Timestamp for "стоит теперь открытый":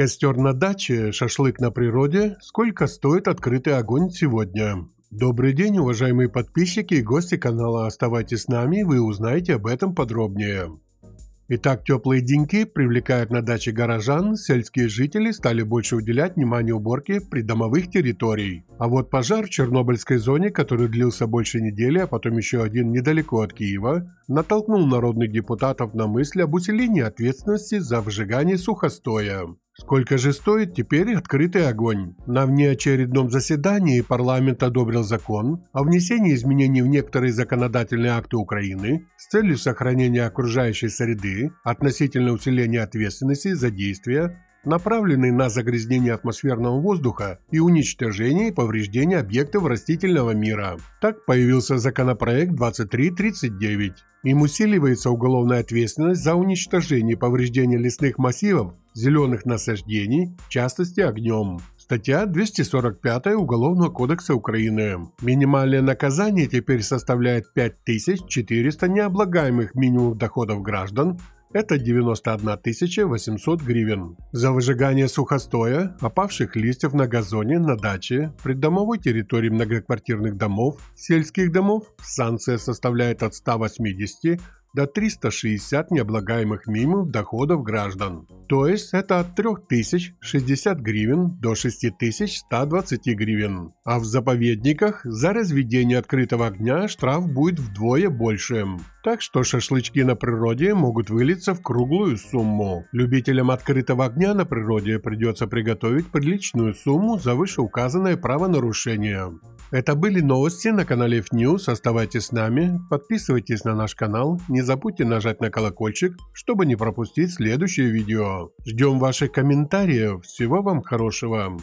30.34-31.66